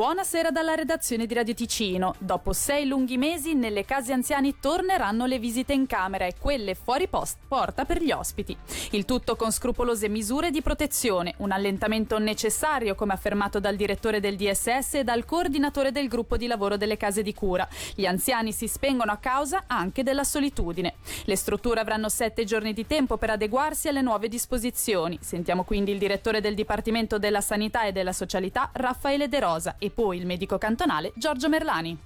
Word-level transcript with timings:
Buonasera 0.00 0.50
dalla 0.50 0.74
redazione 0.74 1.26
di 1.26 1.34
Radio 1.34 1.52
Ticino. 1.52 2.14
Dopo 2.16 2.54
sei 2.54 2.86
lunghi 2.86 3.18
mesi, 3.18 3.52
nelle 3.52 3.84
case 3.84 4.14
anziani 4.14 4.58
torneranno 4.58 5.26
le 5.26 5.38
visite 5.38 5.74
in 5.74 5.84
camera 5.84 6.24
e 6.24 6.36
quelle 6.40 6.74
fuori 6.74 7.06
post 7.06 7.36
porta 7.46 7.84
per 7.84 8.02
gli 8.02 8.10
ospiti. 8.10 8.56
Il 8.92 9.04
tutto 9.04 9.36
con 9.36 9.52
scrupolose 9.52 10.08
misure 10.08 10.50
di 10.50 10.62
protezione, 10.62 11.34
un 11.40 11.52
allentamento 11.52 12.18
necessario, 12.18 12.94
come 12.94 13.12
affermato 13.12 13.60
dal 13.60 13.76
direttore 13.76 14.20
del 14.20 14.36
DSS 14.36 14.94
e 14.94 15.04
dal 15.04 15.26
coordinatore 15.26 15.92
del 15.92 16.08
gruppo 16.08 16.38
di 16.38 16.46
lavoro 16.46 16.78
delle 16.78 16.96
case 16.96 17.22
di 17.22 17.34
cura. 17.34 17.68
Gli 17.94 18.06
anziani 18.06 18.52
si 18.52 18.68
spengono 18.68 19.12
a 19.12 19.18
causa 19.18 19.64
anche 19.66 20.02
della 20.02 20.24
solitudine. 20.24 20.94
Le 21.26 21.36
strutture 21.36 21.78
avranno 21.78 22.08
sette 22.08 22.44
giorni 22.44 22.72
di 22.72 22.86
tempo 22.86 23.18
per 23.18 23.28
adeguarsi 23.28 23.88
alle 23.88 24.00
nuove 24.00 24.28
disposizioni. 24.28 25.18
Sentiamo 25.20 25.62
quindi 25.62 25.92
il 25.92 25.98
direttore 25.98 26.40
del 26.40 26.54
Dipartimento 26.54 27.18
della 27.18 27.42
Sanità 27.42 27.84
e 27.84 27.92
della 27.92 28.14
Socialità, 28.14 28.70
Raffaele 28.72 29.28
De 29.28 29.38
Rosa, 29.38 29.74
e 29.78 29.88
poi 29.90 30.18
il 30.18 30.26
medico 30.26 30.58
cantonale 30.58 31.12
Giorgio 31.14 31.48
Merlani. 31.48 31.98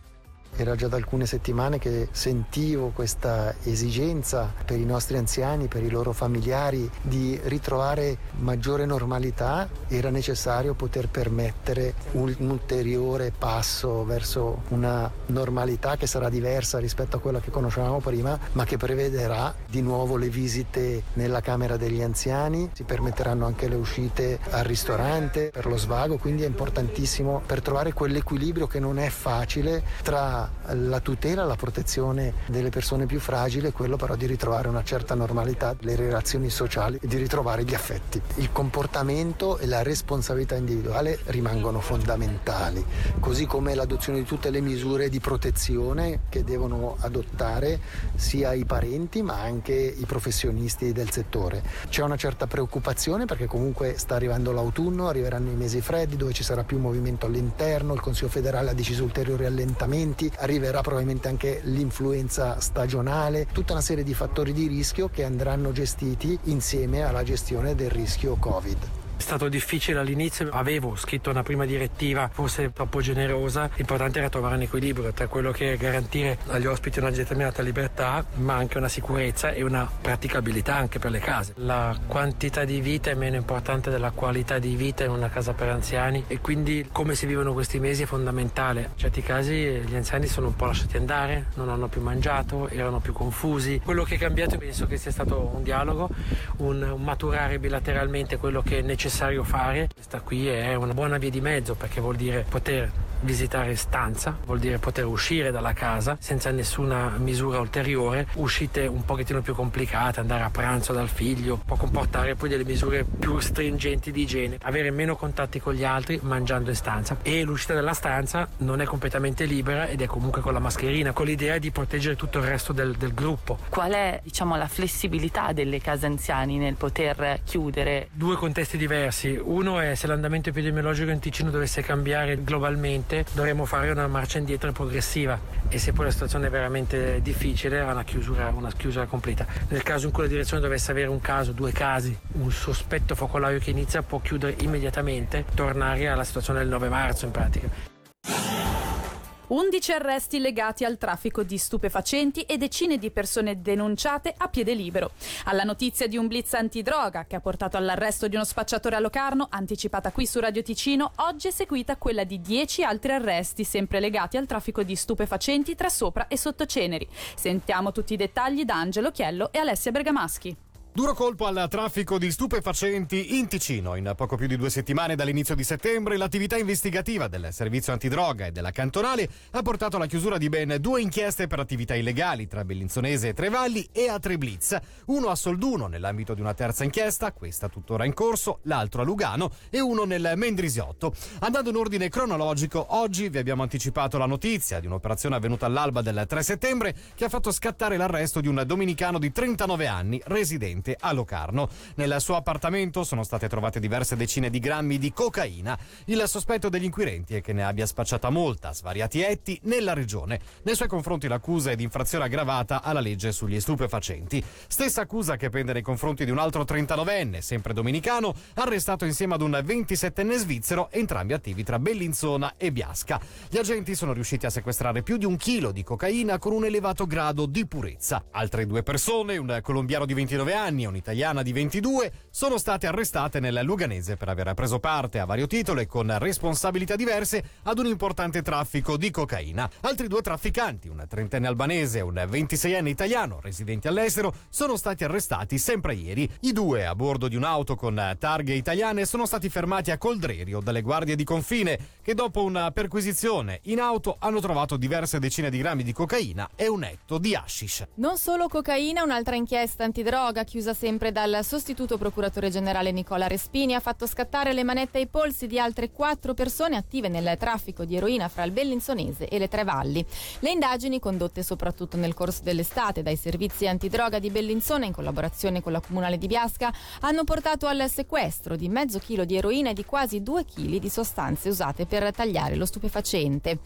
Era 0.57 0.77
già 0.77 0.89
da 0.89 0.97
alcune 0.97 1.27
settimane 1.27 1.79
che 1.79 2.09
sentivo 2.13 2.91
questa 2.95 3.55
esigenza 3.65 4.53
per 4.65 4.79
i 4.79 4.85
nostri 4.85 5.17
anziani, 5.17 5.67
per 5.67 5.83
i 5.83 5.91
loro 5.91 6.13
familiari 6.13 6.89
di 7.03 7.39
ritrovare 7.45 8.19
maggiore 8.39 8.87
normalità. 8.87 9.69
Era 9.89 10.11
necessario 10.11 10.75
poter 10.75 11.09
permettere 11.09 11.95
un 12.13 12.35
ulteriore 12.39 13.33
passo 13.37 14.05
verso 14.05 14.63
una 14.69 15.11
normalità 15.27 15.97
che 15.97 16.07
sarà 16.07 16.29
diversa 16.29 16.79
rispetto 16.79 17.17
a 17.17 17.21
quella 17.21 17.41
che 17.41 17.51
conoscevamo 17.51 18.01
prima, 18.01 18.39
ma 18.53 18.65
che 18.65 18.77
prevederà 18.77 19.55
di 19.69 19.83
nuovo 19.83 20.17
le 20.17 20.29
visite 20.29 21.03
nella 21.15 21.41
Camera 21.41 21.77
degli 21.77 22.03
Anziani, 22.03 22.71
si 22.73 22.85
permetteranno 22.85 23.47
anche 23.47 23.69
le 23.69 23.75
uscite 23.75 24.39
al 24.51 24.65
ristorante 24.65 25.51
per 25.51 25.67
lo 25.67 25.77
svago, 25.77 26.17
quindi 26.17 26.45
è 26.45 26.47
importantissimo 26.47 27.43
per 27.45 27.61
trovare 27.61 27.93
quell'equilibrio 27.93 28.67
che 28.67 28.79
non 28.79 28.99
è 28.99 29.09
facile 29.09 29.83
tra 30.03 30.44
la 30.73 31.01
tutela, 31.01 31.45
la 31.45 31.57
protezione 31.57 32.33
delle 32.47 32.71
persone 32.71 33.07
più 33.07 33.21
fragili 33.21 33.67
e 33.67 33.73
quello 33.73 33.97
però 33.97 34.17
di 34.17 34.27
ritrovare 34.27 34.69
una 34.69 34.83
certa 34.83 35.15
normalità 35.15 35.75
delle 35.79 35.97
relazioni 35.97 36.51
sociali 36.51 36.99
e 37.01 37.07
di 37.07 37.17
ritrovare 37.17 37.65
gli 37.65 37.75
affetti. 37.75 38.21
Il 38.37 38.53
comportamento 38.53 39.59
e 39.59 39.67
la 39.67 39.83
responsabilità 39.83 40.57
individuale 40.57 41.19
rimangono 41.27 41.81
fondamentali, 41.81 42.85
così 43.21 43.47
come 43.47 43.75
l'adozione 43.75 44.19
di 44.19 44.25
tutte 44.25 44.51
le 44.51 44.61
misure 44.61 45.09
di 45.09 45.21
protezione 45.21 46.21
che 46.29 46.45
devono 46.45 46.97
adottare 47.01 47.81
sia 48.15 48.53
i 48.53 48.65
parenti 48.65 49.23
ma 49.23 49.41
anche 49.41 49.73
i 49.73 50.05
professionisti 50.07 50.93
del 50.93 51.11
settore. 51.11 51.63
C'è 51.89 52.03
una 52.03 52.17
certa 52.17 52.47
preoccupazione 52.47 53.25
perché 53.25 53.47
comunque 53.47 53.97
sta 53.97 54.15
arrivando 54.15 54.53
l'autunno, 54.53 55.09
arriveranno 55.09 55.51
i 55.51 55.55
mesi 55.55 55.81
freddi 55.81 56.17
dove 56.17 56.33
ci 56.33 56.43
sarà 56.43 56.65
più 56.65 56.79
movimento 56.79 57.27
all'interno, 57.27 57.95
il 57.95 58.01
Consiglio 58.01 58.29
federale 58.29 58.71
ha 58.71 58.75
deciso 58.75 59.03
ulteriori 59.05 59.45
allentamenti, 59.45 60.31
arriverà 60.39 60.81
probabilmente 60.81 61.29
anche 61.29 61.61
l'influenza 61.65 62.61
stagionale, 62.61 63.47
tutta 63.53 63.73
una 63.73 63.83
serie 63.83 64.05
di 64.05 64.15
fattori 64.15 64.53
di 64.53 64.67
rischio 64.67 65.09
che 65.09 65.25
andranno 65.25 65.73
gestiti 65.73 66.39
insieme 66.45 67.03
alla 67.03 67.23
gestione 67.23 67.75
del 67.75 67.91
rischio 67.91 68.37
Covid. 68.37 69.04
È 69.17 69.21
stato 69.21 69.49
difficile 69.49 70.01
all'inizio, 70.01 70.49
avevo 70.51 70.97
scritto 70.97 71.31
una 71.31 71.45
prima 71.45 71.65
direttiva 71.65 72.29
forse 72.33 72.73
troppo 72.73 73.01
generosa, 73.01 73.71
l'importante 73.77 74.19
era 74.19 74.29
trovare 74.29 74.57
un 74.57 74.63
equilibrio 74.63 75.13
tra 75.13 75.29
quello 75.29 75.53
che 75.53 75.73
è 75.73 75.77
garantire 75.77 76.39
agli 76.49 76.67
ospiti 76.67 76.99
una 76.99 77.11
determinata 77.11 77.63
libertà, 77.63 78.25
ma 78.35 78.55
anche 78.55 78.77
una 78.77 78.89
sicurezza 78.89 79.53
e 79.53 79.63
una 79.63 79.89
praticabilità 80.01 80.75
anche 80.75 80.99
per 80.99 81.13
le 81.13 81.21
case. 81.21 81.55
La 81.59 81.97
quantità 82.07 82.65
di 82.65 82.81
vita 82.81 83.11
è 83.11 83.15
meno 83.15 83.37
importante 83.37 83.89
della 83.89 84.11
qualità 84.11 84.59
di 84.59 84.75
vita 84.75 85.05
in 85.05 85.11
una 85.11 85.29
casa 85.29 85.53
per 85.53 85.69
anziani 85.69 86.25
e 86.27 86.41
quindi 86.41 86.89
come 86.91 87.15
si 87.15 87.27
vivono 87.27 87.53
questi 87.53 87.79
mesi 87.79 88.03
è 88.03 88.07
fondamentale. 88.07 88.81
In 88.81 88.99
certi 88.99 89.23
casi 89.23 89.55
gli 89.55 89.95
anziani 89.95 90.27
sono 90.27 90.49
un 90.49 90.57
po' 90.57 90.67
lasciati 90.67 90.97
andare, 90.97 91.47
non 91.55 91.69
hanno 91.69 91.87
più 91.87 92.03
mangiato, 92.03 92.69
erano 92.69 92.99
più 92.99 93.13
confusi. 93.13 93.81
Quello 93.83 94.03
che 94.03 94.17
è 94.17 94.19
cambiato 94.19 94.59
penso 94.59 94.87
che 94.87 94.97
sia 94.97 95.13
stato 95.13 95.53
un 95.55 95.63
dialogo, 95.63 96.11
un, 96.59 96.83
un 96.83 97.03
maturare 97.03 97.61
bilateralmente 97.61 98.37
quello 98.39 98.61
che 98.61 98.81
è 98.81 98.83
necessario 98.83 99.03
necessario 99.05 99.45
fare. 99.45 99.89
Questa 99.93 100.21
qui 100.21 100.49
è 100.49 100.75
una 100.75 100.95
buona 100.95 101.19
via 101.19 101.29
di 101.29 101.43
mezzo 101.43 101.75
perché 101.75 102.01
vuol 102.01 102.17
dire 102.17 102.47
poter 102.49 102.91
visitare 103.25 103.75
stanza, 103.75 104.37
vuol 104.45 104.59
dire 104.59 104.79
poter 104.79 105.07
uscire 105.07 105.51
dalla 105.51 105.73
casa 105.73 106.17
senza 106.21 106.51
nessuna 106.51 107.15
misura 107.19 107.59
ulteriore, 107.59 108.27
uscite 108.35 108.87
un 108.87 109.05
pochettino 109.05 109.41
più 109.41 109.55
complicate, 109.55 110.21
andare 110.21 110.45
a 110.45 110.51
pranzo 110.51 110.93
dal 110.93 111.09
figlio, 111.09 111.61
può 111.65 111.77
comportare 111.77 112.35
poi 112.35 112.49
delle 112.49 112.65
misure 112.65 113.05
più 113.05 113.39
stringenti 113.41 114.13
di 114.13 114.23
igiene, 114.23 114.59
avere 114.63 114.91
meno 114.91 115.17
contatti 115.17 115.61
con 115.61 115.75
gli 115.75 115.85
altri 115.85 116.19
mangiando 116.23 116.71
in 116.71 116.77
stanza 116.77 117.17
e 117.23 117.43
l'uscita 117.43 117.75
dalla 117.75 117.95
stanza 117.95 118.49
non 118.59 118.81
è 118.81 118.85
completamente 118.85 119.45
libera 119.45 119.87
ed 119.87 120.03
è 120.03 120.07
comunque 120.07 120.41
con 120.41 120.53
la 120.53 120.59
mascherina, 120.59 121.13
con 121.13 121.27
l'idea 121.27 121.59
di 121.59 121.71
proteggere 121.71 122.17
tutto 122.17 122.39
il 122.39 122.45
resto 122.45 122.73
del, 122.73 122.95
del 122.97 123.15
gruppo. 123.15 123.59
Qual 123.69 123.93
è 123.93 124.21
diciamo 124.23 124.57
la 124.57 124.69
flessibilità 124.69 125.53
delle 125.53 125.81
case 125.81 126.07
anziani 126.07 126.59
nel 126.59 126.75
poter 126.75 127.41
chiudere? 127.45 128.09
Due 128.13 128.37
contesti 128.37 128.77
diversi, 128.77 129.39
uno 129.43 129.81
è 129.81 129.95
se 129.95 130.07
l'andamento 130.07 130.51
epidemiologico 130.51 131.11
in 131.11 131.19
Ticino 131.19 131.51
dovesse 131.51 131.83
cambiare 131.83 132.43
globalmente 132.43 133.14
dovremmo 133.33 133.65
fare 133.65 133.91
una 133.91 134.09
marcia 134.09 134.39
indietro 134.39 134.73
progressiva 134.73 135.39
e 135.69 135.79
se 135.79 135.93
poi 135.93 136.07
la 136.07 136.11
situazione 136.11 136.47
è 136.47 136.51
veramente 136.51 137.21
difficile 137.23 137.81
una 137.81 138.03
chiusura, 138.03 138.49
una 138.49 138.73
chiusura 138.73 139.07
completa. 139.07 139.47
Nel 139.69 139.83
caso 139.83 140.07
in 140.07 140.13
cui 140.13 140.25
la 140.25 140.29
direzione 140.29 140.63
dovesse 140.63 140.91
avere 140.91 141.09
un 141.09 141.21
caso, 141.21 141.53
due 141.53 141.73
casi, 141.73 142.17
un 142.33 142.51
sospetto 142.51 143.15
focolaio 143.15 143.59
che 143.59 143.71
inizia 143.71 144.03
può 144.03 144.21
chiudere 144.21 144.57
immediatamente, 144.61 145.45
tornare 145.55 146.09
alla 146.09 146.25
situazione 146.25 146.59
del 146.61 146.69
9 146.69 146.89
marzo 146.89 147.27
in 147.27 147.31
pratica. 147.31 147.94
11 149.49 149.93
arresti 149.93 150.39
legati 150.39 150.85
al 150.85 150.97
traffico 150.97 151.43
di 151.43 151.59
stupefacenti 151.59 152.43
e 152.43 152.57
decine 152.57 152.97
di 152.97 153.11
persone 153.11 153.61
denunciate 153.61 154.33
a 154.37 154.49
piede 154.49 154.75
libero. 154.75 155.13
Alla 155.45 155.65
notizia 155.65 156.07
di 156.07 156.17
un 156.17 156.27
blitz 156.27 156.55
antidroga 156.55 157.27
che 157.27 157.37
ha 157.37 157.41
portato 157.41 157.77
all'arresto 157.77 158.29
di 158.29 158.37
uno 158.37 158.45
spacciatore 158.45 158.97
a 158.97 159.01
Locarno, 159.01 159.49
anticipata 159.51 160.13
qui 160.13 160.27
su 160.27 160.41
Radio 160.41 160.63
Ticino, 160.63 161.13
oggi 161.17 161.49
è 161.49 161.51
seguita 161.51 161.97
quella 161.97 162.25
di 162.25 162.41
10 162.41 162.85
altri 162.85 163.13
arresti 163.13 163.65
sempre 163.65 164.01
legati 164.01 164.37
al 164.37 164.47
traffico 164.47 164.83
di 164.83 164.97
stupefacenti 164.97 165.75
tra 165.75 165.89
sopra 165.89 166.29
e 166.29 166.39
sotto 166.39 166.67
Ceneri. 166.67 167.07
Sentiamo 167.35 167.93
tutti 167.93 168.15
i 168.15 168.17
dettagli 168.17 168.65
da 168.65 168.77
Angelo 168.77 169.11
Chiello 169.11 169.53
e 169.53 169.59
Alessia 169.59 169.91
Bergamaschi. 169.91 170.64
Duro 170.97 171.13
colpo 171.13 171.47
al 171.47 171.67
traffico 171.69 172.19
di 172.19 172.31
stupefacenti 172.31 173.37
in 173.37 173.49
Ticino. 173.49 173.97
In 173.97 174.13
poco 174.15 174.37
più 174.37 174.47
di 174.47 174.57
due 174.57 174.71
settimane 174.71 175.17
dall'inizio 175.17 175.57
di 175.57 175.65
settembre 175.65 176.17
l'attività 176.17 176.57
investigativa 176.57 177.27
del 177.27 177.49
servizio 177.51 177.93
antidroga 177.93 178.47
e 178.47 178.53
della 178.53 178.71
cantonale 178.71 179.29
ha 179.51 179.63
portato 179.63 179.97
alla 179.97 180.07
chiusura 180.07 180.39
di 180.39 180.49
ben 180.49 180.77
due 180.79 181.01
inchieste 181.01 181.49
per 181.49 181.59
attività 181.59 181.97
illegali 181.97 182.47
tra 182.47 182.65
Bellinzonese 182.65 183.31
e 183.31 183.35
Trevalli 183.35 183.89
e 183.91 184.09
a 184.09 184.21
Treblitz. 184.21 184.79
Uno 185.07 185.31
a 185.31 185.35
Solduno 185.35 185.89
nell'ambito 185.89 186.33
di 186.33 186.41
una 186.41 186.55
terza 186.55 186.85
inchiesta, 186.85 187.33
questa 187.33 187.69
tuttora 187.69 188.05
in 188.05 188.15
corso, 188.15 188.61
l'altro 188.63 189.03
a 189.03 189.05
Lugano 189.05 189.51
e 189.71 189.81
uno 189.81 190.05
nel 190.05 190.35
Mendrisiotto. 190.37 191.13
Andando 191.41 191.71
in 191.71 191.77
ordine 191.77 192.09
cronologico, 192.09 192.87
oggi 192.91 193.29
vi 193.31 193.39
abbiamo 193.39 193.63
anticipato 193.63 194.17
la 194.17 194.27
notizia 194.27 194.79
di 194.79 194.87
un'operazione 194.87 195.35
avvenuta 195.35 195.67
all'alba 195.67 196.03
del 196.03 196.25
3 196.25 196.41
settembre 196.45 196.95
che 197.17 197.25
ha 197.25 197.29
fatto 197.29 197.51
scattare 197.51 197.97
l'arresto 197.97 198.41
di 198.41 198.47
un 198.47 198.63
dominicano 198.65 199.19
di 199.19 199.33
39 199.33 199.89
anni 199.89 200.23
residente 200.27 200.83
residente 200.85 200.97
a 201.01 201.13
Locarno. 201.13 201.69
Nel 201.97 202.17
suo 202.19 202.37
appartamento 202.37 203.03
sono 203.03 203.23
state 203.23 203.49
trovate 203.49 203.81
diverse 203.81 204.17
decine 204.17 204.51
di 204.51 204.59
grammi 204.59 204.99
di 204.99 205.13
cocaina. 205.13 205.79
Il 206.07 206.23
sospetto 206.27 206.69
degli 206.69 206.85
inquirenti 206.85 207.35
è 207.35 207.41
che 207.41 207.55
ne 207.55 207.65
abbia 207.65 207.87
spacciata 207.87 208.29
molta, 208.29 208.75
svariati 208.75 209.23
etti, 209.23 209.59
nella 209.65 209.95
regione. 209.95 210.41
Nei 210.63 210.75
suoi 210.75 210.89
confronti 210.89 211.27
l'accusa 211.27 211.71
è 211.71 211.77
di 211.77 211.83
infrazione 211.83 212.25
aggravata 212.25 212.83
alla 212.83 213.01
legge 213.01 213.33
sugli 213.33 213.59
stupefacenti. 213.59 214.45
Stessa 214.67 215.03
accusa 215.03 215.37
che 215.37 215.49
pende 215.49 215.73
nei 215.73 215.83
confronti 215.83 216.25
di 216.25 216.31
un 216.31 216.39
altro 216.39 216.63
39enne, 216.63 217.39
sempre 217.39 217.73
dominicano, 217.73 218.35
arrestato 218.55 219.05
insieme 219.05 219.35
ad 219.35 219.43
un 219.43 219.63
27enne 219.65 220.37
svizzero, 220.37 220.91
entrambi 220.91 221.33
attivi 221.33 221.63
tra 221.63 221.79
Bellinzona 221.79 222.55
e 222.57 222.71
Biasca. 222.73 223.21
Gli 223.49 223.57
agenti 223.57 223.95
sono 223.95 224.13
riusciti 224.13 224.47
a 224.47 224.51
sequestrare 224.51 225.03
più 225.03 225.17
di 225.17 225.25
un 225.25 225.37
chilo 225.37 225.73
di 225.73 225.83
cocaina 225.83 226.39
con 226.39 226.53
un 226.53 226.65
elevato 226.65 227.07
grado 227.07 227.47
di 227.47 227.67
purezza. 227.67 228.25
Altre 228.33 228.67
due 228.67 228.83
persone, 228.83 229.37
un 229.37 229.61
colombiano 229.63 230.05
di 230.05 230.15
29 230.15 230.55
anni 230.55 230.74
anni 230.75 230.83
e 230.83 230.87
un'italiana 230.89 231.43
di 231.43 231.53
22 231.53 232.13
sono 232.31 232.59
state 232.59 232.89
arrestate 232.89 233.39
nel 233.39 233.61
Luganese 233.63 234.17
per 234.17 234.29
aver 234.29 234.53
preso 234.55 234.81
parte 234.81 235.21
a 235.21 235.25
vario 235.25 235.47
titolo 235.47 235.81
e 235.81 235.87
con 235.87 236.13
responsabilità 236.19 236.97
diverse 236.97 237.43
ad 237.63 237.79
un 237.79 237.87
importante 237.87 238.43
traffico 238.43 238.97
di 238.97 239.11
cocaina. 239.11 239.71
Altri 239.83 240.09
due 240.09 240.21
trafficanti, 240.21 240.89
un 240.89 241.05
trentenne 241.09 241.47
albanese 241.47 241.99
e 241.99 242.03
un 242.03 242.15
26enne 242.15 242.89
italiano 242.89 243.39
residenti 243.41 243.87
all'estero, 243.87 244.35
sono 244.49 244.77
stati 244.77 245.05
arrestati 245.05 245.59
sempre 245.59 245.95
ieri. 245.95 246.29
I 246.41 246.53
due, 246.53 246.85
a 246.85 246.95
bordo 246.95 247.29
di 247.29 247.37
un'auto 247.37 247.77
con 247.77 248.17
targhe 248.19 248.55
italiane, 248.55 249.07
sono 249.07 249.27
stati 249.27 249.49
fermati 249.49 249.93
a 249.93 249.99
Coldrerio 249.99 250.61
dalle 250.61 250.83
guardie 250.83 251.15
di 251.15 251.25
confine 251.25 251.79
che 252.03 252.15
dopo 252.15 252.43
una 252.43 252.73
perquisizione 252.73 253.61
in 253.65 253.81
auto 253.81 254.17
hanno 254.19 254.41
trovato 254.41 254.77
diverse 254.77 255.21
decine 255.21 255.51
di 255.51 255.59
grammi 255.59 255.85
di 255.85 255.93
cocaina 255.93 256.51
e 256.57 256.67
un 256.67 256.83
etto 256.83 257.19
di 257.19 257.35
hashish. 257.35 257.87
Non 257.97 258.17
solo 258.17 258.49
cocaina, 258.49 259.05
un'altra 259.05 259.37
inchiesta 259.37 259.85
antidroga 259.85 260.43
chiusa 260.43 260.64
chiusa 260.65 260.73
sempre 260.73 261.13
dal 261.13 261.41
sostituto 261.43 261.99
procuratore 261.99 262.49
generale 262.49 262.91
Nicola 262.91 263.27
Respini, 263.27 263.75
ha 263.75 263.81
fatto 263.81 264.07
scattare 264.07 264.55
le 264.55 264.65
manette 264.65 264.97
ai 264.97 265.07
polsi 265.07 265.47
di 265.47 265.59
altre 265.59 265.91
quattro 265.91 266.33
persone 266.33 266.77
attive 266.77 267.09
nel 267.09 267.37
traffico 267.39 267.85
di 267.85 267.97
eroina 267.97 268.29
fra 268.29 268.45
il 268.45 268.51
Bellinzonese 268.51 269.29
e 269.29 269.39
le 269.39 269.49
Tre 269.49 269.63
Valli. 269.63 270.03
Le 270.39 270.51
indagini, 270.51 271.01
condotte 271.01 271.43
soprattutto 271.43 271.99
nel 271.99 272.15
corso 272.15 272.41
dell'estate 272.43 273.03
dai 273.03 273.17
servizi 273.17 273.67
antidroga 273.67 274.19
di 274.19 274.31
Bellinzona 274.31 274.87
in 274.87 274.93
collaborazione 274.93 275.61
con 275.61 275.73
la 275.73 275.81
comunale 275.81 276.17
di 276.17 276.29
Biasca, 276.29 276.73
hanno 277.01 277.25
portato 277.25 277.67
al 277.67 277.85
sequestro 277.91 278.57
di 278.57 278.71
mezzo 278.71 278.99
chilo 278.99 279.27
di 279.27 279.37
eroina 279.37 279.69
e 279.69 279.75
di 279.75 279.85
quasi 279.85 280.23
due 280.23 280.47
chili 280.47 280.79
di 280.79 280.89
sostanze 280.89 281.51
usate 281.51 281.85
per 281.85 282.11
tagliare 282.11 282.55
lo 282.55 282.65
stupefacente. 282.65 283.59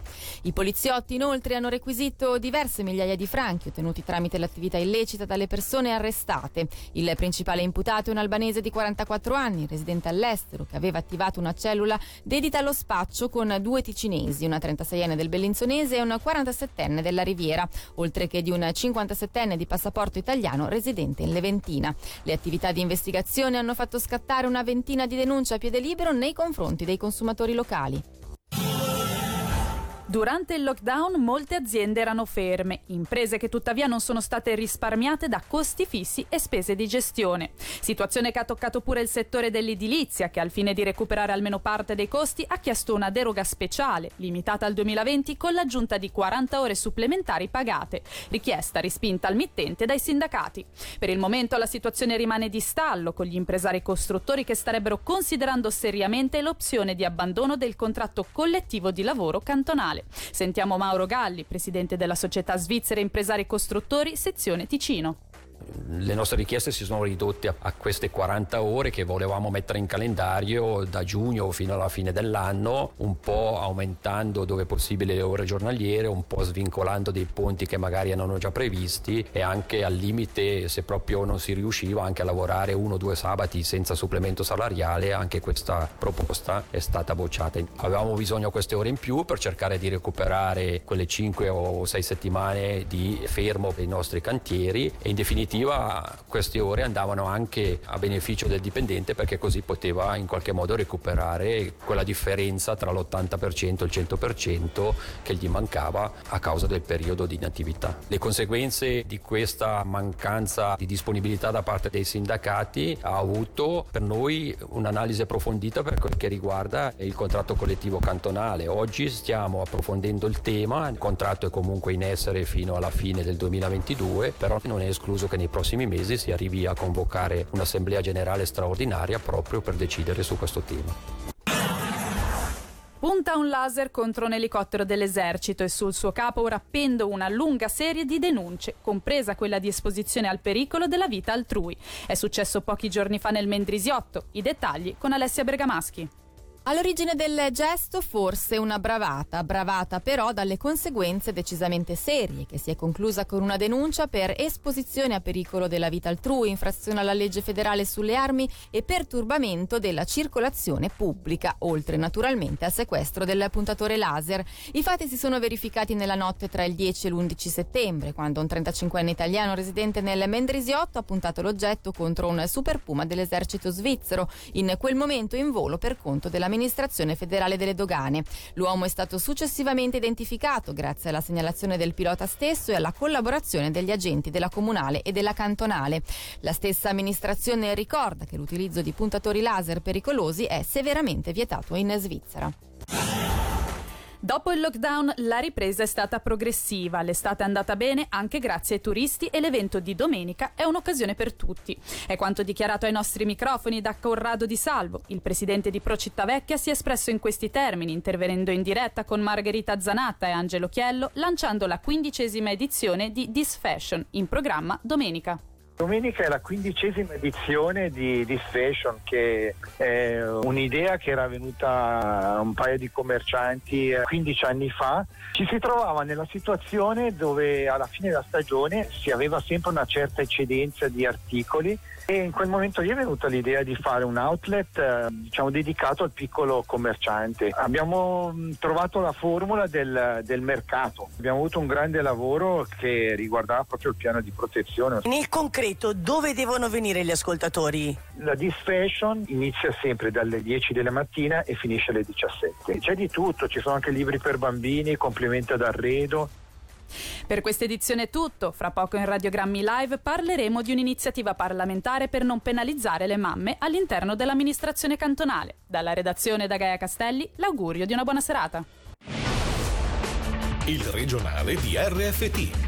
I 0.43 0.53
poliziotti 0.53 1.15
inoltre 1.15 1.55
hanno 1.55 1.69
requisito 1.69 2.39
diverse 2.39 2.83
migliaia 2.83 3.15
di 3.15 3.27
franchi 3.29 3.69
ottenuti 3.69 4.03
tramite 4.03 4.39
l'attività 4.39 4.79
illecita 4.79 5.27
dalle 5.27 5.47
persone 5.47 5.93
arrestate. 5.93 6.67
Il 6.93 7.13
principale 7.17 7.63
imputato 7.63 8.11
è 8.11 8.13
un 8.13 8.19
albanese 8.19 8.61
di 8.61 8.71
44 8.71 9.35
anni, 9.35 9.67
residente 9.69 10.09
all'estero, 10.09 10.67
che 10.69 10.77
aveva 10.77 10.99
attivato 10.99 11.41
una 11.41 11.53
cellula 11.53 11.99
dedita 12.23 12.59
allo 12.59 12.73
spaccio 12.73 13.29
con 13.29 13.57
due 13.61 13.83
ticinesi, 13.83 14.45
una 14.45 14.59
36enne 14.59 15.15
del 15.15 15.29
Bellinzonese 15.29 15.97
e 15.97 16.03
un 16.03 16.17
47enne 16.23 17.01
della 17.01 17.23
Riviera, 17.23 17.69
oltre 17.97 18.27
che 18.27 18.43
di 18.43 18.51
un 18.51 18.61
57enne 18.61 19.55
di 19.55 19.67
passaporto 19.67 20.19
italiano 20.19 20.69
residente 20.69 21.23
in 21.23 21.33
Leventina. 21.33 21.95
Le 22.23 22.33
attività 22.33 22.73
di 22.73 22.81
investigazione 22.81 23.59
hanno 23.59 23.75
fatto 23.75 23.99
scattare 23.99 24.47
una 24.47 24.63
ventina 24.63 25.07
di 25.07 25.17
denunce 25.17 25.55
a 25.55 25.59
piede 25.59 25.81
libero 25.81 26.13
nei 26.13 26.33
confronti 26.33 26.85
dei 26.85 26.97
consumatori 26.97 27.55
locali. 27.55 28.18
Durante 30.11 30.55
il 30.55 30.63
lockdown 30.63 31.23
molte 31.23 31.55
aziende 31.55 32.01
erano 32.01 32.25
ferme, 32.25 32.81
imprese 32.87 33.37
che 33.37 33.51
tuttavia 33.51 33.87
non 33.87 34.01
sono 34.01 34.23
state 34.23 34.55
risparmiate 34.55 35.29
da 35.29 35.43
costi 35.47 35.85
fissi 35.85 36.25
e 36.31 36.39
spese 36.39 36.75
di 36.75 36.89
gestione. 36.89 37.51
Situazione 37.59 38.33
che 38.33 38.39
ha 38.39 38.47
toccato 38.47 38.81
pure 38.81 39.03
il 39.03 39.09
settore 39.09 39.51
dell'edilizia 39.51 40.31
che 40.31 40.41
al 40.41 40.49
fine 40.49 40.73
di 40.73 40.83
recuperare 40.83 41.33
almeno 41.33 41.59
parte 41.59 41.95
dei 41.95 42.09
costi 42.09 42.43
ha 42.49 42.57
chiesto 42.57 42.95
una 42.95 43.11
deroga 43.11 43.45
speciale, 43.45 44.13
limitata 44.17 44.65
al 44.65 44.73
2020 44.73 45.37
con 45.37 45.53
l'aggiunta 45.53 45.99
di 45.99 46.11
40 46.11 46.59
ore 46.59 46.75
supplementari 46.75 47.49
pagate, 47.49 48.01
richiesta 48.31 48.81
respinta 48.81 49.29
al 49.29 49.37
mittente 49.37 49.85
dai 49.85 49.99
sindacati. 49.99 50.65
Per 50.99 51.11
il 51.11 51.19
momento 51.19 51.59
la 51.59 51.67
situazione 51.67 52.17
rimane 52.17 52.49
di 52.49 52.61
stallo 52.61 53.13
con 53.13 53.27
gli 53.27 53.37
impresari 53.37 53.83
costruttori 53.83 54.45
che 54.45 54.55
starebbero 54.55 55.01
considerando 55.03 55.69
seriamente 55.69 56.41
l'opzione 56.41 56.95
di 56.95 57.05
abbandono 57.05 57.59
del 57.59 57.77
contratto 57.77 58.25
collettivo 58.33 58.91
di 58.91 59.03
lavoro 59.03 59.41
cantonale 59.41 59.97
nazionale. 59.99 60.05
Sentiamo 60.11 60.77
Mauro 60.79 61.07
Galli, 61.07 61.45
presidente 61.45 61.97
della 61.97 62.15
società 62.15 62.57
svizzera 62.57 63.01
Impresari 63.01 63.47
Costruttori, 63.47 64.17
sezione 64.17 64.67
Ticino 64.67 65.17
le 65.91 66.15
nostre 66.15 66.37
richieste 66.37 66.71
si 66.71 66.85
sono 66.85 67.03
ridotte 67.03 67.53
a, 67.57 67.73
queste 67.73 68.11
40 68.11 68.63
ore 68.63 68.91
che 68.91 69.05
volevamo 69.05 69.51
mettere 69.51 69.79
in 69.79 69.87
calendario 69.87 70.85
da 70.85 71.03
giugno 71.03 71.51
fino 71.51 71.75
alla 71.75 71.89
fine 71.89 72.13
dell'anno, 72.13 72.93
un 72.99 73.19
po' 73.19 73.59
aumentando 73.59 74.45
dove 74.45 74.67
possibile 74.67 75.15
le 75.15 75.23
ore 75.23 75.45
giornaliere, 75.45 76.07
un 76.07 76.27
po' 76.27 76.43
svincolando 76.43 77.11
dei 77.11 77.27
ponti 77.31 77.67
che 77.67 77.77
magari 77.77 78.11
erano 78.11 78.39
già 78.39 78.51
previsti 78.51 79.27
e 79.33 79.41
anche 79.41 79.85
al 79.85 79.95
limite 79.95 80.69
se 80.69 80.83
proprio 80.83 81.25
non 81.25 81.41
si 81.41 81.55
riusciva 81.55 82.03
anche 82.03 82.23
a 82.23 82.25
lavorare 82.25 82.73
uno 82.73 82.95
o 82.95 82.99
due 82.99 83.17
sabati 83.17 83.63
senza 83.63 83.95
supplemento 83.95 84.43
salariale, 84.43 85.13
anche 85.13 85.41
questa 85.41 85.89
proposta 85.99 86.65
è 86.71 86.79
stata 86.79 87.15
bocciata. 87.15 87.61
Avevamo 87.77 88.15
bisogno 88.15 88.47
di 88.47 88.53
queste 88.53 88.75
ore 88.75 88.89
in 88.89 88.97
più 88.97 89.25
per 89.25 89.39
cercare 89.39 89.79
di 89.79 89.89
recuperare 89.89 90.83
quelle 90.85 91.07
5 91.07 91.49
o 91.49 91.85
6 91.85 92.03
settimane 92.03 92.85
di 92.87 93.21
fermo 93.25 93.73
dei 93.75 93.87
nostri 93.87 94.21
cantieri 94.21 94.93
e 95.01 95.09
in 95.09 95.15
definitiva 95.15 95.48
definitiva 95.49 96.17
queste 96.27 96.61
ore 96.61 96.83
andavano 96.83 97.25
anche 97.25 97.81
a 97.87 97.99
beneficio 97.99 98.47
del 98.47 98.61
dipendente 98.61 99.15
perché 99.15 99.39
così 99.39 99.63
poteva 99.63 100.15
in 100.17 100.27
qualche 100.27 100.53
modo 100.53 100.77
recuperare 100.77 101.73
quella 101.85 102.05
differenza 102.05 102.77
tra 102.77 102.93
l'80% 102.93 103.81
e 103.81 103.85
il 103.85 104.07
100% 104.09 104.95
che 105.23 105.35
gli 105.35 105.49
mancava 105.49 106.13
a 106.29 106.39
causa 106.39 106.67
del 106.67 106.83
periodo 106.83 107.25
di 107.25 107.37
inattività. 107.37 107.97
Le 108.07 108.19
conseguenze 108.19 109.05
di 109.07 109.21
questa 109.21 109.83
mancanza 109.85 110.75
di 110.77 110.85
disponibilità 110.85 111.51
da 111.51 111.63
parte 111.63 111.89
dei 111.89 112.05
sindacati 112.05 112.99
ha 113.01 113.17
avuto 113.17 113.87
per 113.91 114.03
noi 114.03 114.55
un'analisi 114.69 115.23
approfondita 115.23 115.83
per 115.83 115.99
quel 115.99 116.19
che 116.19 116.29
riguarda 116.29 116.93
il 116.99 117.15
contratto 117.15 117.55
collettivo 117.55 117.99
cantonale. 117.99 118.69
Oggi 118.69 119.09
stiamo 119.09 119.63
approfondendo 119.63 120.27
il 120.27 120.43
tema, 120.43 120.89
il 120.89 120.99
contratto 120.99 121.47
è 121.47 121.51
comunque 121.51 121.95
in 121.95 122.03
essere 122.03 122.45
fino 122.45 122.75
alla 122.75 122.91
fine 122.91 123.23
del 123.23 123.37
2022, 123.37 124.35
però 124.37 124.61
non 124.65 124.83
è 124.83 124.87
escluso 124.87 125.27
che 125.27 125.38
nei 125.39 125.49
prossimi 125.49 125.87
mesi 125.87 126.19
si 126.19 126.33
arrivi 126.33 126.67
a 126.67 126.75
convocare 126.75 127.47
un'assemblea 127.53 128.03
generale 128.03 128.45
straordinaria 128.45 129.19
proprio 129.19 129.63
per 129.63 129.75
decidere 129.75 130.23
su 130.23 130.37
questo 130.37 130.61
tema. 130.61 130.93
Punta 132.99 133.37
un 133.37 133.49
laser 133.49 133.93
contro 133.93 134.27
un 134.27 134.33
elicottero 134.33 134.85
dell'esercito 134.85 135.63
e 135.63 135.69
sul 135.69 135.95
suo 135.95 136.11
capo 136.11 136.43
ora 136.43 136.61
pende 136.61 137.05
una 137.05 137.29
lunga 137.29 137.69
serie 137.69 138.05
di 138.05 138.19
denunce, 138.19 138.75
compresa 138.83 139.37
quella 139.37 139.61
di 139.61 139.69
esposizione 139.69 140.27
al 140.27 140.41
pericolo 140.41 140.89
della 140.89 141.07
vita 141.07 141.33
altrui. 141.33 141.77
È 142.07 142.15
successo 142.15 142.61
pochi 142.61 142.91
giorni 142.91 143.21
fa 143.21 143.31
nel 143.31 143.47
Mendrisiotto. 143.47 144.25
I 144.33 144.43
dettagli 144.43 144.97
con 144.99 145.13
Alessia 145.13 145.45
Bergamaschi. 145.45 146.09
All'origine 146.69 147.15
del 147.15 147.49
gesto 147.51 148.03
forse 148.03 148.59
una 148.59 148.79
bravata, 148.79 149.43
bravata 149.43 150.01
però 150.01 150.35
dalle 150.35 150.59
conseguenze 150.59 151.33
decisamente 151.33 151.95
serie, 151.95 152.45
che 152.45 152.59
si 152.59 152.71
è 152.71 152.77
conclusa 152.77 153.25
con 153.25 153.41
una 153.41 153.57
denuncia 153.57 154.07
per 154.07 154.35
esposizione 154.37 155.15
a 155.15 155.23
pericolo 155.23 155.67
della 155.67 155.89
vita 155.89 156.11
altrui, 156.11 156.51
infrazione 156.51 157.01
alla 157.01 157.15
legge 157.15 157.41
federale 157.41 157.87
sulle 157.87 158.15
armi 158.15 158.47
e 158.69 158.83
perturbamento 158.83 159.79
della 159.79 160.05
circolazione 160.05 160.91
pubblica, 160.95 161.57
oltre 161.61 161.97
naturalmente 161.97 162.67
al 162.67 162.73
sequestro 162.73 163.25
del 163.25 163.49
puntatore 163.51 163.97
laser. 163.97 164.45
I 164.73 164.83
fatti 164.83 165.09
si 165.09 165.17
sono 165.17 165.39
verificati 165.39 165.95
nella 165.95 166.17
notte 166.17 166.51
tra 166.51 166.65
il 166.65 166.75
10 166.75 167.07
e 167.07 167.11
l'11 167.11 167.49
settembre, 167.49 168.13
quando 168.13 168.41
un 168.41 168.47
35enne 168.47 169.09
italiano 169.09 169.55
residente 169.55 170.03
nel 170.03 170.29
Mendrisiotto 170.29 170.99
ha 170.99 171.03
puntato 171.03 171.41
l'oggetto 171.41 171.93
contro 171.93 172.29
un 172.29 172.45
super 172.47 172.79
puma 172.79 173.07
dell'esercito 173.07 173.71
svizzero, 173.71 174.29
in 174.53 174.75
quel 174.79 174.97
momento 174.97 175.35
in 175.35 175.51
volo 175.51 175.79
per 175.79 175.97
conto 175.97 176.29
della 176.29 176.57
dell'amministrazione 176.59 177.15
federale 177.15 177.57
delle 177.57 177.75
dogane. 177.75 178.25
L'uomo 178.55 178.85
è 178.85 178.89
stato 178.89 179.17
successivamente 179.19 179.97
identificato 179.97 180.73
grazie 180.73 181.11
alla 181.11 181.21
segnalazione 181.21 181.77
del 181.77 181.95
pilota 181.95 182.27
stesso 182.27 182.73
e 182.73 182.75
alla 182.75 182.93
collaborazione 182.93 183.71
degli 183.71 183.93
agenti 183.93 184.31
della 184.31 184.49
comunale 184.49 185.03
e 185.03 185.13
della 185.13 185.33
cantonale. 185.33 186.03
La 186.41 186.53
stessa 186.53 186.91
amministrazione 186.91 187.75
ricorda 187.75 188.25
che 188.25 188.37
l'utilizzo 188.37 188.83
di 188.83 188.93
puntatori 188.93 189.41
laser 189.41 189.81
pericolosi 189.81 190.45
è 190.45 190.63
severamente 190.63 191.33
vietato 191.33 191.77
in 191.77 191.95
Svizzera. 191.99 192.53
Dopo 194.21 194.51
il 194.51 194.59
lockdown 194.59 195.13
la 195.19 195.39
ripresa 195.39 195.85
è 195.85 195.87
stata 195.87 196.19
progressiva, 196.19 197.03
l'estate 197.03 197.45
è 197.45 197.47
andata 197.47 197.77
bene 197.77 198.07
anche 198.09 198.41
grazie 198.41 198.75
ai 198.75 198.81
turisti 198.81 199.27
e 199.27 199.39
l'evento 199.39 199.79
di 199.79 199.95
domenica 199.95 200.55
è 200.57 200.65
un'occasione 200.65 201.15
per 201.15 201.33
tutti. 201.35 201.79
È 202.05 202.17
quanto 202.17 202.43
dichiarato 202.43 202.85
ai 202.85 202.91
nostri 202.91 203.25
microfoni 203.25 203.81
da 203.81 203.95
Corrado 203.95 204.45
Di 204.45 204.57
Salvo. 204.57 205.03
Il 205.07 205.23
presidente 205.23 205.71
di 205.71 205.79
Pro 205.79 205.97
Cittavecchia 205.97 206.57
si 206.57 206.71
è 206.71 206.73
espresso 206.73 207.11
in 207.11 207.21
questi 207.21 207.49
termini, 207.51 207.93
intervenendo 207.93 208.51
in 208.51 208.63
diretta 208.63 209.05
con 209.05 209.21
Margherita 209.21 209.79
Zanatta 209.79 210.27
e 210.27 210.33
Angelo 210.33 210.69
Chiello, 210.69 211.11
lanciando 211.13 211.69
la 211.69 211.79
quindicesima 211.79 212.51
edizione 212.51 213.13
di 213.13 213.31
This 213.31 213.57
Fashion, 213.57 214.05
in 214.11 214.27
programma 214.27 214.77
domenica. 214.83 215.39
Domenica 215.79 216.25
è 216.25 216.29
la 216.29 216.41
quindicesima 216.41 217.13
edizione 217.13 217.89
di 217.91 218.27
This 218.27 218.43
Fashion, 218.51 218.97
che 219.05 219.55
è 219.77 220.21
un'idea 220.29 220.97
che 220.97 221.13
era 221.13 221.29
venuta 221.29 222.35
a 222.35 222.41
un 222.41 222.53
paio 222.53 222.77
di 222.77 222.91
commercianti 222.91 223.95
15 224.03 224.45
eh, 224.45 224.49
anni 224.49 224.71
fa. 224.71 225.07
Ci 225.31 225.47
si 225.49 225.61
trovava 225.61 226.03
nella 226.03 226.27
situazione 226.29 227.15
dove 227.15 227.69
alla 227.69 227.87
fine 227.87 228.09
della 228.09 228.25
stagione 228.27 228.89
si 228.91 229.13
aveva 229.13 229.41
sempre 229.41 229.71
una 229.71 229.85
certa 229.85 230.21
eccedenza 230.21 230.89
di 230.89 231.07
articoli 231.07 231.79
e 232.11 232.23
in 232.23 232.33
quel 232.33 232.49
momento 232.49 232.81
lì 232.81 232.89
è 232.89 232.95
venuta 232.95 233.29
l'idea 233.29 233.63
di 233.63 233.77
fare 233.77 234.03
un 234.03 234.17
outlet 234.17 234.79
eh, 234.79 235.07
diciamo, 235.11 235.51
dedicato 235.51 236.05
al 236.05 236.11
piccolo 236.11 236.65
commerciante. 236.67 237.51
Abbiamo 237.55 238.33
mm, 238.35 238.53
trovato 238.59 238.99
la 238.99 239.13
formula 239.13 239.67
del, 239.67 240.23
del, 240.25 240.41
mercato, 240.41 241.11
abbiamo 241.19 241.39
avuto 241.39 241.61
un 241.61 241.67
grande 241.67 242.01
lavoro 242.01 242.67
che 242.79 243.15
riguardava 243.15 243.63
proprio 243.65 243.91
il 243.91 243.97
piano 243.97 244.23
di 244.23 244.31
protezione. 244.31 245.01
Nel 245.05 245.29
concreto 245.29 245.68
dove 245.77 246.35
devono 246.35 246.69
venire 246.69 247.05
gli 247.05 247.11
ascoltatori? 247.11 247.97
La 248.19 248.35
This 248.35 248.55
Fashion 248.63 249.25
inizia 249.29 249.71
sempre 249.83 250.11
dalle 250.11 250.43
10 250.43 250.73
della 250.73 250.91
mattina 250.91 251.43
e 251.43 251.55
finisce 251.55 251.91
alle 251.91 252.05
17. 252.05 252.79
C'è 252.79 252.95
di 252.95 253.09
tutto, 253.09 253.49
ci 253.49 253.61
sono 253.61 253.75
anche 253.75 253.91
libri 253.91 254.19
per 254.19 254.39
bambini, 254.39 254.97
complimenti 254.97 255.53
ad 255.53 255.63
arredo. 255.63 256.29
Per 257.27 257.41
questa 257.43 257.65
edizione 257.65 258.05
è 258.05 258.11
tutto. 258.11 258.53
Fra 258.53 258.71
poco 258.71 258.97
in 258.97 259.05
Radiogrammi 259.05 259.63
Live 259.63 259.99
parleremo 259.99 260.63
di 260.63 260.73
un'iniziativa 260.73 261.35
parlamentare 261.35 262.09
per 262.09 262.25
non 262.25 262.41
penalizzare 262.41 263.07
le 263.07 263.17
mamme 263.17 263.57
all'interno 263.59 264.15
dell'amministrazione 264.15 264.97
cantonale. 264.97 265.57
Dalla 265.67 265.93
redazione 265.93 266.47
da 266.47 266.57
Gaia 266.57 266.79
Castelli, 266.79 267.29
l'augurio 267.37 267.85
di 267.85 267.93
una 267.93 268.05
buona 268.05 268.21
serata. 268.21 268.65
Il 270.65 270.83
regionale 270.85 271.55
di 271.57 271.77
RFT, 271.77 272.68